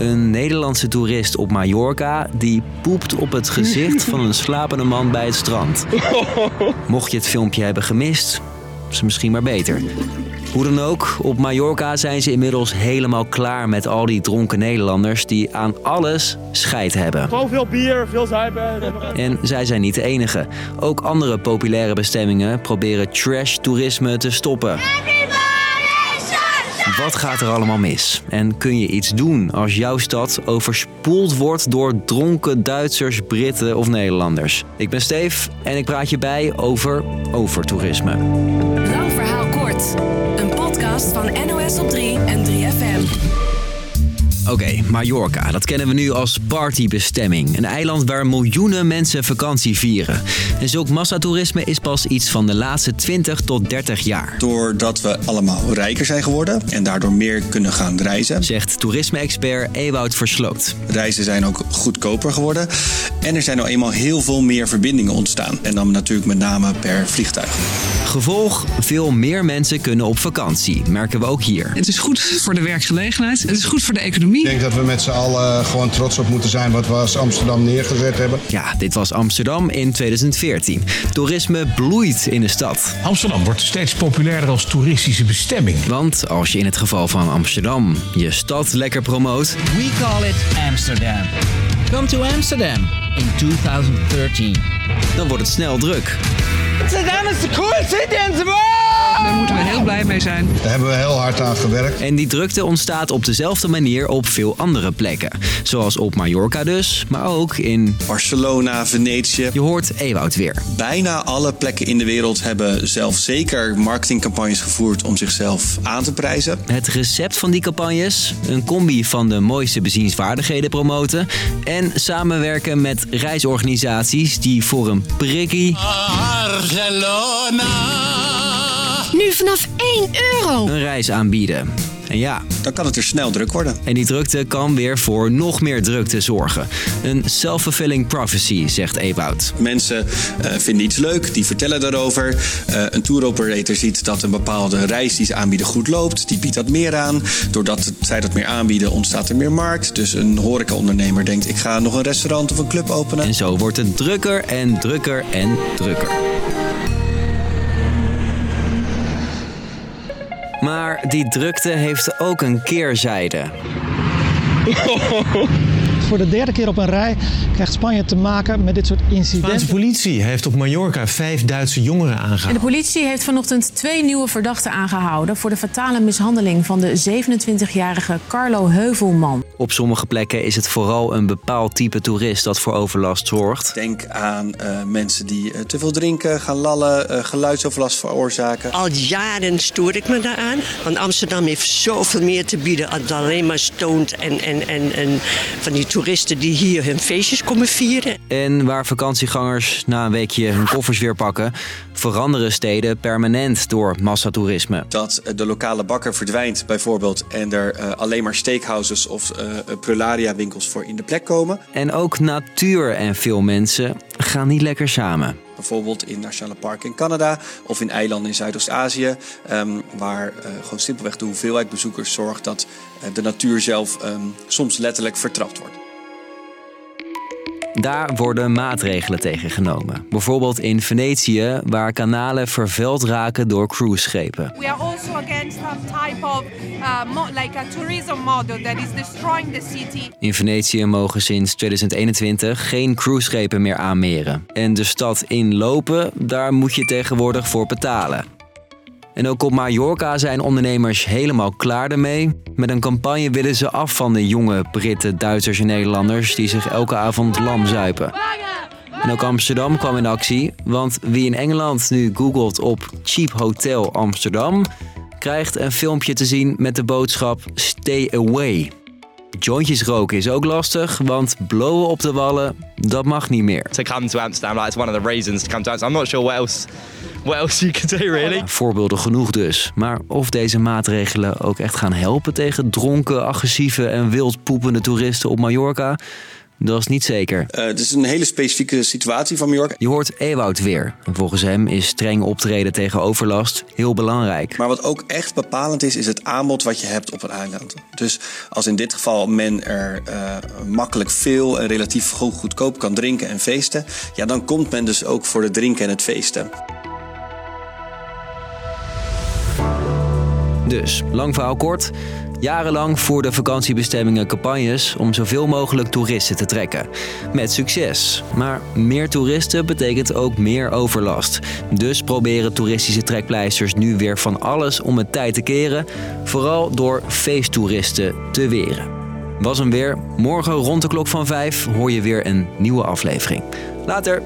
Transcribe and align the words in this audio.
Een 0.00 0.30
Nederlandse 0.30 0.88
toerist 0.88 1.36
op 1.36 1.50
Mallorca 1.50 2.30
die 2.32 2.62
poept 2.82 3.14
op 3.14 3.32
het 3.32 3.48
gezicht 3.48 4.04
van 4.04 4.20
een 4.20 4.34
slapende 4.34 4.84
man 4.84 5.10
bij 5.10 5.24
het 5.24 5.34
strand. 5.34 5.86
Mocht 6.88 7.10
je 7.10 7.16
het 7.16 7.26
filmpje 7.26 7.62
hebben 7.62 7.82
gemist, 7.82 8.40
is 8.88 8.94
het 8.94 9.04
misschien 9.04 9.32
maar 9.32 9.42
beter. 9.42 9.82
Hoe 10.52 10.64
dan 10.64 10.80
ook, 10.80 11.16
op 11.22 11.38
Mallorca 11.38 11.96
zijn 11.96 12.22
ze 12.22 12.32
inmiddels 12.32 12.74
helemaal 12.74 13.24
klaar 13.24 13.68
met 13.68 13.86
al 13.86 14.06
die 14.06 14.20
dronken 14.20 14.58
Nederlanders 14.58 15.26
die 15.26 15.56
aan 15.56 15.74
alles 15.82 16.36
scheid 16.52 16.94
hebben. 16.94 17.28
Gewoon 17.28 17.48
veel 17.48 17.66
bier, 17.66 18.06
veel 18.10 18.26
zuipen. 18.26 18.82
En 19.16 19.38
zij 19.42 19.64
zijn 19.64 19.80
niet 19.80 19.94
de 19.94 20.02
enige. 20.02 20.46
Ook 20.78 21.00
andere 21.00 21.38
populaire 21.38 21.94
bestemmingen 21.94 22.60
proberen 22.60 23.10
trash-toerisme 23.10 24.16
te 24.16 24.30
stoppen. 24.30 24.78
Wat 26.96 27.16
gaat 27.16 27.40
er 27.40 27.48
allemaal 27.48 27.78
mis? 27.78 28.22
En 28.28 28.56
kun 28.56 28.78
je 28.78 28.86
iets 28.86 29.08
doen 29.08 29.50
als 29.50 29.74
jouw 29.74 29.98
stad 29.98 30.40
overspoeld 30.46 31.36
wordt 31.36 31.70
door 31.70 32.04
dronken 32.04 32.62
Duitsers, 32.62 33.20
Britten 33.28 33.76
of 33.76 33.88
Nederlanders? 33.88 34.64
Ik 34.76 34.90
ben 34.90 35.00
Steef 35.00 35.48
en 35.62 35.76
ik 35.76 35.84
praat 35.84 36.10
je 36.10 36.18
bij 36.18 36.52
over 36.56 37.04
overtoerisme. 37.32 38.16
Lang 38.74 39.12
verhaal 39.12 39.46
kort. 39.46 39.94
Een 40.36 40.48
podcast 40.48 41.12
van 41.12 41.32
NOS 41.46 41.78
op 41.78 41.90
3 41.90 42.18
en 42.18 42.44
3FM. 42.44 43.49
Oké, 44.48 44.82
Mallorca, 44.88 45.50
dat 45.50 45.64
kennen 45.64 45.86
we 45.86 45.92
nu 45.94 46.10
als 46.10 46.38
partybestemming. 46.48 47.56
Een 47.56 47.64
eiland 47.64 48.08
waar 48.08 48.26
miljoenen 48.26 48.86
mensen 48.86 49.24
vakantie 49.24 49.78
vieren. 49.78 50.22
En 50.60 50.68
zulk 50.68 50.88
massatoerisme 50.88 51.64
is 51.64 51.78
pas 51.78 52.06
iets 52.06 52.30
van 52.30 52.46
de 52.46 52.54
laatste 52.54 52.94
20 52.94 53.40
tot 53.40 53.70
30 53.70 54.00
jaar. 54.00 54.34
Doordat 54.38 55.00
we 55.00 55.18
allemaal 55.24 55.74
rijker 55.74 56.04
zijn 56.04 56.22
geworden 56.22 56.62
en 56.68 56.82
daardoor 56.82 57.12
meer 57.12 57.42
kunnen 57.42 57.72
gaan 57.72 58.00
reizen. 58.00 58.44
Zegt 58.44 58.80
toerisme-expert 58.80 59.76
Ewout 59.76 60.14
Versloot. 60.14 60.74
Reizen 60.88 61.24
zijn 61.24 61.46
ook 61.46 61.64
goedkoper 61.70 62.32
geworden. 62.32 62.68
En 63.20 63.34
er 63.34 63.42
zijn 63.42 63.56
nou 63.56 63.68
eenmaal 63.68 63.90
heel 63.90 64.20
veel 64.20 64.40
meer 64.40 64.68
verbindingen 64.68 65.12
ontstaan. 65.12 65.58
En 65.62 65.74
dan 65.74 65.90
natuurlijk 65.90 66.26
met 66.26 66.38
name 66.38 66.72
per 66.80 67.06
vliegtuig. 67.06 67.56
Gevolg, 68.04 68.66
veel 68.80 69.10
meer 69.10 69.44
mensen 69.44 69.80
kunnen 69.80 70.06
op 70.06 70.18
vakantie, 70.18 70.82
merken 70.88 71.20
we 71.20 71.26
ook 71.26 71.42
hier. 71.42 71.70
Het 71.74 71.88
is 71.88 71.98
goed 71.98 72.20
voor 72.20 72.54
de 72.54 72.62
werkgelegenheid. 72.62 73.42
Het 73.42 73.50
is 73.50 73.64
goed 73.64 73.82
voor 73.82 73.94
de 73.94 74.00
economie. 74.00 74.28
Ik 74.38 74.44
denk 74.44 74.60
dat 74.60 74.74
we 74.74 74.82
met 74.82 75.02
z'n 75.02 75.10
allen 75.10 75.64
gewoon 75.64 75.90
trots 75.90 76.18
op 76.18 76.28
moeten 76.28 76.50
zijn 76.50 76.70
wat 76.70 76.86
we 76.86 76.92
als 76.92 77.16
Amsterdam 77.16 77.64
neergezet 77.64 78.18
hebben. 78.18 78.40
Ja, 78.48 78.74
dit 78.78 78.94
was 78.94 79.12
Amsterdam 79.12 79.70
in 79.70 79.92
2014. 79.92 80.82
Toerisme 81.12 81.66
bloeit 81.74 82.26
in 82.26 82.40
de 82.40 82.48
stad. 82.48 82.94
Amsterdam 83.02 83.44
wordt 83.44 83.60
steeds 83.60 83.94
populairder 83.94 84.48
als 84.50 84.64
toeristische 84.64 85.24
bestemming. 85.24 85.84
Want 85.86 86.28
als 86.28 86.52
je 86.52 86.58
in 86.58 86.64
het 86.64 86.76
geval 86.76 87.08
van 87.08 87.30
Amsterdam 87.30 87.96
je 88.14 88.30
stad 88.30 88.72
lekker 88.72 89.02
promoot, 89.02 89.56
We 89.76 89.90
call 90.00 90.28
it 90.28 90.36
Amsterdam. 90.68 91.22
Come 91.90 92.06
to 92.06 92.22
Amsterdam 92.22 92.88
in 93.16 93.26
2013. 93.36 94.56
dan 95.16 95.28
wordt 95.28 95.42
het 95.42 95.52
snel 95.52 95.78
druk. 95.78 96.16
Amsterdam 96.80 97.26
is 97.26 97.40
de 97.40 97.48
coolste 97.48 98.06
in 98.08 98.44
world! 98.44 98.80
Daar 99.22 99.34
moeten 99.34 99.56
we 99.56 99.62
heel 99.62 99.82
blij 99.82 100.04
mee 100.04 100.20
zijn. 100.20 100.48
Daar 100.62 100.70
hebben 100.70 100.88
we 100.88 100.94
heel 100.94 101.18
hard 101.18 101.40
aan 101.40 101.56
gewerkt. 101.56 102.00
En 102.00 102.14
die 102.14 102.26
drukte 102.26 102.64
ontstaat 102.64 103.10
op 103.10 103.24
dezelfde 103.24 103.68
manier 103.68 104.08
op 104.08 104.26
veel 104.26 104.54
andere 104.56 104.92
plekken. 104.92 105.30
Zoals 105.62 105.96
op 105.96 106.14
Mallorca 106.14 106.64
dus, 106.64 107.04
maar 107.08 107.26
ook 107.26 107.56
in... 107.56 107.96
Barcelona, 108.06 108.86
Venetië. 108.86 109.50
Je 109.52 109.60
hoort 109.60 109.92
Ewout 109.96 110.34
weer. 110.34 110.62
Bijna 110.76 111.24
alle 111.24 111.52
plekken 111.52 111.86
in 111.86 111.98
de 111.98 112.04
wereld 112.04 112.42
hebben 112.42 112.88
zelf 112.88 113.16
zeker 113.16 113.78
marketingcampagnes 113.78 114.60
gevoerd 114.60 115.02
om 115.02 115.16
zichzelf 115.16 115.78
aan 115.82 116.02
te 116.02 116.12
prijzen. 116.12 116.58
Het 116.66 116.88
recept 116.88 117.38
van 117.38 117.50
die 117.50 117.60
campagnes? 117.60 118.34
Een 118.48 118.64
combi 118.64 119.04
van 119.04 119.28
de 119.28 119.40
mooiste 119.40 119.80
bezienswaardigheden 119.80 120.70
promoten... 120.70 121.28
en 121.64 121.92
samenwerken 121.94 122.80
met 122.80 123.06
reisorganisaties 123.10 124.38
die 124.38 124.64
voor 124.64 124.88
een 124.88 125.04
prikkie 125.16 125.76
Nu 129.12 129.32
vanaf 129.32 129.68
1 129.76 130.08
euro. 130.42 130.66
een 130.66 130.78
reis 130.78 131.10
aanbieden. 131.10 131.68
En 132.08 132.18
ja, 132.18 132.42
Dan 132.62 132.72
kan 132.72 132.86
het 132.86 132.96
er 132.96 133.02
snel 133.02 133.30
druk 133.30 133.52
worden. 133.52 133.76
en 133.84 133.94
die 133.94 134.06
drukte 134.06 134.44
kan 134.48 134.74
weer 134.74 134.98
voor 134.98 135.30
nog 135.30 135.60
meer 135.60 135.82
drukte 135.82 136.20
zorgen. 136.20 136.68
Een 137.02 137.22
self-fulfilling 137.26 138.06
prophecy, 138.06 138.68
zegt 138.68 138.96
Ewout. 138.96 139.52
Mensen 139.58 140.06
eh, 140.40 140.52
vinden 140.58 140.84
iets 140.84 140.96
leuk, 140.96 141.34
die 141.34 141.46
vertellen 141.46 141.80
daarover. 141.80 142.36
Eh, 142.66 142.84
een 142.90 143.02
tour 143.02 143.24
operator 143.24 143.74
ziet 143.74 144.04
dat 144.04 144.22
een 144.22 144.30
bepaalde 144.30 144.86
reis 144.86 145.16
die 145.16 145.26
ze 145.26 145.34
aanbieden 145.34 145.66
goed 145.66 145.88
loopt. 145.88 146.28
Die 146.28 146.38
biedt 146.38 146.54
dat 146.54 146.68
meer 146.68 146.96
aan. 146.96 147.22
Doordat 147.50 147.92
zij 148.00 148.20
dat 148.20 148.32
meer 148.32 148.46
aanbieden, 148.46 148.90
ontstaat 148.90 149.28
er 149.28 149.36
meer 149.36 149.52
markt. 149.52 149.94
Dus 149.94 150.12
een 150.14 150.38
horecaondernemer 150.38 151.24
denkt, 151.24 151.48
ik 151.48 151.56
ga 151.56 151.78
nog 151.78 151.94
een 151.94 152.02
restaurant 152.02 152.52
of 152.52 152.58
een 152.58 152.68
club 152.68 152.90
openen. 152.90 153.24
En 153.24 153.34
zo 153.34 153.56
wordt 153.56 153.76
het 153.76 153.96
drukker 153.96 154.44
en 154.44 154.80
drukker 154.80 155.24
en 155.30 155.56
drukker. 155.76 156.08
Maar 160.70 161.04
die 161.08 161.28
drukte 161.28 161.68
heeft 161.68 162.20
ook 162.20 162.42
een 162.42 162.62
keerzijde. 162.62 163.44
Voor 166.10 166.18
de 166.18 166.28
derde 166.28 166.52
keer 166.52 166.68
op 166.68 166.78
een 166.78 166.86
rij 166.86 167.16
krijgt 167.52 167.72
Spanje 167.72 168.04
te 168.04 168.16
maken 168.16 168.64
met 168.64 168.74
dit 168.74 168.86
soort 168.86 169.00
De 169.08 169.14
incidenten. 169.14 169.66
politie 169.66 170.22
heeft 170.22 170.46
op 170.46 170.54
Mallorca 170.54 171.06
vijf 171.06 171.44
Duitse 171.44 171.82
jongeren 171.82 172.12
En 172.12 172.18
de 172.18 172.22
aangehouden. 172.22 172.62
politie 172.62 173.04
heeft 173.04 173.24
vanochtend 173.24 173.76
twee 173.76 174.04
nieuwe 174.04 174.28
verdachten 174.28 174.70
aangehouden 174.70 175.36
voor 175.36 175.50
de 175.50 175.56
fatale 175.56 176.00
mishandeling 176.00 176.66
van 176.66 176.80
de 176.80 177.22
27-jarige 177.22 178.18
Carlo 178.26 178.68
Heuvelman. 178.68 179.44
Op 179.56 179.72
sommige 179.72 180.06
plekken 180.06 180.44
is 180.44 180.56
het 180.56 180.68
vooral 180.68 181.14
een 181.14 181.26
bepaald 181.26 181.74
type 181.74 182.00
toerist 182.00 182.44
dat 182.44 182.60
voor 182.60 182.72
overlast 182.72 183.26
zorgt. 183.26 183.74
Denk 183.74 184.06
aan 184.06 184.54
eh, 184.54 184.82
mensen 184.82 185.26
die 185.26 185.52
eh, 185.52 185.60
te 185.60 185.78
veel 185.78 185.90
drinken, 185.90 186.40
gaan 186.40 186.56
lallen, 186.56 187.08
eh, 187.08 187.24
geluidsoverlast 187.24 187.98
veroorzaken. 187.98 188.72
Al 188.72 188.88
jaren 188.88 189.58
stoor 189.58 189.96
ik 189.96 190.08
me 190.08 190.20
daaraan. 190.20 190.58
Want 190.84 190.96
Amsterdam 190.96 191.44
heeft 191.44 191.68
zoveel 191.68 192.22
meer 192.22 192.44
te 192.44 192.56
bieden 192.56 192.88
dan 193.06 193.18
alleen 193.18 193.46
maar 193.46 193.58
stoned 193.58 194.14
en, 194.14 194.40
en, 194.40 194.68
en, 194.68 194.92
en 194.92 195.18
van 195.60 195.72
die 195.72 195.86
toeristen 195.86 195.98
die 196.38 196.52
hier 196.52 196.84
hun 196.84 196.98
feestjes 196.98 197.44
komen 197.44 197.66
vieren. 197.66 198.16
En 198.28 198.64
waar 198.64 198.86
vakantiegangers 198.86 199.84
na 199.86 200.06
een 200.06 200.12
weekje 200.12 200.46
hun 200.46 200.66
koffers 200.66 200.98
weer 200.98 201.14
pakken, 201.14 201.52
veranderen 201.92 202.52
steden 202.52 202.98
permanent 202.98 203.68
door 203.68 203.96
massatoerisme. 204.02 204.84
Dat 204.88 205.20
eh, 205.24 205.32
de 205.36 205.46
lokale 205.46 205.84
bakker 205.84 206.14
verdwijnt 206.14 206.66
bijvoorbeeld 206.66 207.24
en 207.28 207.52
er 207.52 207.74
eh, 207.74 207.90
alleen 207.90 208.24
maar 208.24 208.34
steakhouses 208.34 209.06
of 209.06 209.30
eh 209.30 209.46
prularia 209.80 210.34
winkels 210.34 210.68
voor 210.68 210.84
in 210.84 210.96
de 210.96 211.02
plek 211.02 211.24
komen. 211.24 211.60
En 211.72 211.92
ook 211.92 212.18
natuur 212.18 212.94
en 212.94 213.14
veel 213.14 213.40
mensen 213.40 213.96
gaan 214.18 214.48
niet 214.48 214.62
lekker 214.62 214.88
samen. 214.88 215.36
Bijvoorbeeld 215.54 216.08
in 216.08 216.20
nationale 216.20 216.58
parken 216.58 216.88
in 216.88 216.94
Canada 216.94 217.38
of 217.62 217.80
in 217.80 217.90
eilanden 217.90 218.28
in 218.28 218.34
Zuidoost-Azië. 218.34 219.16
ehm, 219.48 219.80
waar 219.96 220.28
eh, 220.28 220.50
gewoon 220.62 220.80
simpelweg 220.80 221.16
de 221.16 221.24
hoeveelheid 221.24 221.68
bezoekers 221.68 222.12
zorgt 222.12 222.44
dat 222.44 222.66
de 223.12 223.22
natuur 223.22 223.60
zelf 223.60 224.02
ehm, 224.02 224.20
soms 224.46 224.78
letterlijk 224.78 225.16
vertrapt 225.16 225.58
wordt. 225.58 225.79
Daar 227.80 228.14
worden 228.14 228.52
maatregelen 228.52 229.20
tegen 229.20 229.50
genomen. 229.50 230.06
Bijvoorbeeld 230.10 230.58
in 230.58 230.80
Venetië, 230.80 231.60
waar 231.64 231.92
kanalen 231.92 232.48
vervuild 232.48 233.04
raken 233.04 233.48
door 233.48 233.68
cruiseschepen. 233.68 234.54
We 234.58 234.68
are 234.68 234.82
also 234.82 235.12
against 235.12 235.58
some 235.58 235.78
type 235.86 236.26
of 236.26 236.44
uh, 236.80 237.14
mo- 237.14 237.26
like 237.26 237.58
a 237.58 237.64
tourism 237.74 238.14
model 238.24 238.62
that 238.62 238.76
is 238.76 238.92
destroying 238.94 239.52
the 239.52 239.66
city. 239.78 240.08
In 240.18 240.34
Venetië 240.34 240.84
mogen 240.84 241.22
sinds 241.22 241.54
2021 241.54 242.68
geen 242.68 242.94
cruiseschepen 242.94 243.62
meer 243.62 243.76
aanmeren. 243.76 244.46
En 244.52 244.74
de 244.74 244.84
stad 244.84 245.24
inlopen, 245.28 246.10
daar 246.14 246.52
moet 246.52 246.74
je 246.74 246.84
tegenwoordig 246.84 247.48
voor 247.48 247.66
betalen. 247.66 248.39
En 249.14 249.28
ook 249.28 249.42
op 249.42 249.52
Mallorca 249.52 250.18
zijn 250.18 250.40
ondernemers 250.40 251.04
helemaal 251.04 251.50
klaar 251.50 251.90
ermee. 251.90 252.30
Met 252.54 252.70
een 252.70 252.80
campagne 252.80 253.30
willen 253.30 253.56
ze 253.56 253.70
af 253.70 253.96
van 253.96 254.12
de 254.12 254.26
jonge 254.26 254.64
Britten, 254.70 255.18
Duitsers 255.18 255.60
en 255.60 255.66
Nederlanders 255.66 256.34
die 256.34 256.48
zich 256.48 256.68
elke 256.68 256.96
avond 256.96 257.38
lam 257.38 257.66
zuipen. 257.66 258.12
En 259.02 259.10
ook 259.10 259.22
Amsterdam 259.22 259.78
kwam 259.78 259.96
in 259.96 260.06
actie, 260.06 260.54
want 260.64 260.98
wie 261.02 261.26
in 261.26 261.34
Engeland 261.34 261.90
nu 261.90 262.10
googelt 262.14 262.60
op 262.60 262.88
Cheap 263.02 263.32
Hotel 263.32 263.92
Amsterdam, 263.92 264.64
krijgt 265.18 265.58
een 265.58 265.72
filmpje 265.72 266.12
te 266.12 266.24
zien 266.24 266.54
met 266.58 266.76
de 266.76 266.84
boodschap 266.84 267.40
Stay 267.54 268.08
Away. 268.10 268.79
Jointjes 269.38 269.82
roken 269.82 270.16
is 270.16 270.28
ook 270.28 270.44
lastig, 270.44 270.98
want 271.04 271.36
blowen 271.48 271.88
op 271.88 272.00
de 272.00 272.12
wallen, 272.12 272.56
dat 272.74 273.04
mag 273.04 273.30
niet 273.30 273.42
meer. 273.42 273.62
To 273.62 273.82
come 273.82 274.08
to 274.08 274.18
Amsterdam, 274.18 274.56
like 274.56 274.66
it's 274.66 274.76
one 274.76 274.96
of 274.96 275.02
the 275.02 275.08
reasons 275.08 275.42
to 275.42 275.50
come 275.50 275.62
to 275.62 275.70
Amsterdam. 275.70 275.96
I'm 275.96 276.02
not 276.02 276.08
sure 276.08 276.22
what 276.22 276.36
else, 276.36 276.66
what 277.24 277.36
else 277.36 277.64
you 277.64 277.72
can 277.72 277.98
do 277.98 278.12
really. 278.12 278.42
Voorbeelden 278.44 278.98
genoeg 278.98 279.30
dus. 279.30 279.72
Maar 279.74 279.98
of 280.06 280.30
deze 280.30 280.58
maatregelen 280.58 281.40
ook 281.40 281.58
echt 281.58 281.76
gaan 281.76 281.92
helpen 281.92 282.34
tegen 282.34 282.70
dronken, 282.70 283.26
agressieve 283.26 283.86
en 283.86 284.10
wild 284.10 284.42
poepende 284.42 284.80
toeristen 284.80 285.30
op 285.30 285.38
Mallorca, 285.38 285.98
Dat 286.62 286.78
is 286.78 286.86
niet 286.86 287.04
zeker. 287.04 287.46
Uh, 287.58 287.64
het 287.64 287.80
is 287.80 287.92
een 287.92 288.04
hele 288.04 288.24
specifieke 288.24 288.82
situatie 288.82 289.36
van 289.36 289.48
Mallorca. 289.48 289.74
Je 289.78 289.88
hoort 289.88 290.20
Ewout 290.20 290.62
weer. 290.62 290.94
Volgens 291.12 291.42
hem 291.42 291.66
is 291.66 291.86
streng 291.86 292.22
optreden 292.22 292.72
tegen 292.72 293.00
overlast 293.00 293.64
heel 293.74 293.94
belangrijk. 293.94 294.56
Maar 294.56 294.68
wat 294.68 294.82
ook 294.82 295.04
echt 295.06 295.34
bepalend 295.34 295.82
is, 295.82 295.96
is 295.96 296.06
het 296.06 296.24
aanbod 296.24 296.62
wat 296.62 296.80
je 296.80 296.86
hebt 296.86 297.12
op 297.12 297.22
een 297.22 297.30
eiland. 297.30 297.74
Dus 297.94 298.20
als 298.48 298.66
in 298.66 298.76
dit 298.76 298.94
geval 298.94 299.26
men 299.26 299.64
er 299.64 300.02
uh, 300.08 300.36
makkelijk 300.66 301.10
veel 301.10 301.60
en 301.60 301.66
relatief 301.66 302.10
goedkoop 302.10 302.78
kan 302.78 302.94
drinken 302.94 303.28
en 303.28 303.38
feesten, 303.38 303.84
ja, 304.14 304.26
dan 304.26 304.44
komt 304.44 304.70
men 304.70 304.84
dus 304.84 305.04
ook 305.04 305.24
voor 305.24 305.42
het 305.42 305.54
drinken 305.54 305.84
en 305.84 305.90
het 305.90 306.02
feesten. 306.02 306.50
Dus, 310.68 311.02
lang 311.12 311.34
verhaal 311.34 311.56
kort. 311.56 311.90
Jarenlang 312.40 313.00
voerden 313.00 313.32
vakantiebestemmingen 313.32 314.26
campagnes 314.26 314.96
om 314.96 315.14
zoveel 315.14 315.46
mogelijk 315.46 315.88
toeristen 315.88 316.36
te 316.36 316.44
trekken. 316.44 316.88
Met 317.32 317.52
succes. 317.52 318.22
Maar 318.34 318.60
meer 318.74 319.08
toeristen 319.08 319.66
betekent 319.66 320.14
ook 320.14 320.38
meer 320.38 320.70
overlast. 320.70 321.38
Dus 321.70 322.02
proberen 322.02 322.52
toeristische 322.52 323.02
trekpleisters 323.02 323.74
nu 323.74 323.96
weer 323.96 324.18
van 324.18 324.40
alles 324.40 324.80
om 324.80 324.98
het 324.98 325.12
tijd 325.12 325.34
te 325.34 325.42
keren. 325.42 325.86
Vooral 326.24 326.74
door 326.74 327.02
feesttoeristen 327.06 328.14
te 328.32 328.48
weren. 328.48 328.88
Was 329.40 329.58
hem 329.58 329.70
weer. 329.70 329.98
Morgen 330.16 330.52
rond 330.52 330.82
de 330.82 330.88
klok 330.88 331.06
van 331.06 331.26
5 331.26 331.68
hoor 331.74 331.90
je 331.90 332.00
weer 332.00 332.26
een 332.26 332.46
nieuwe 332.58 332.84
aflevering. 332.84 333.42
Later. 333.86 334.22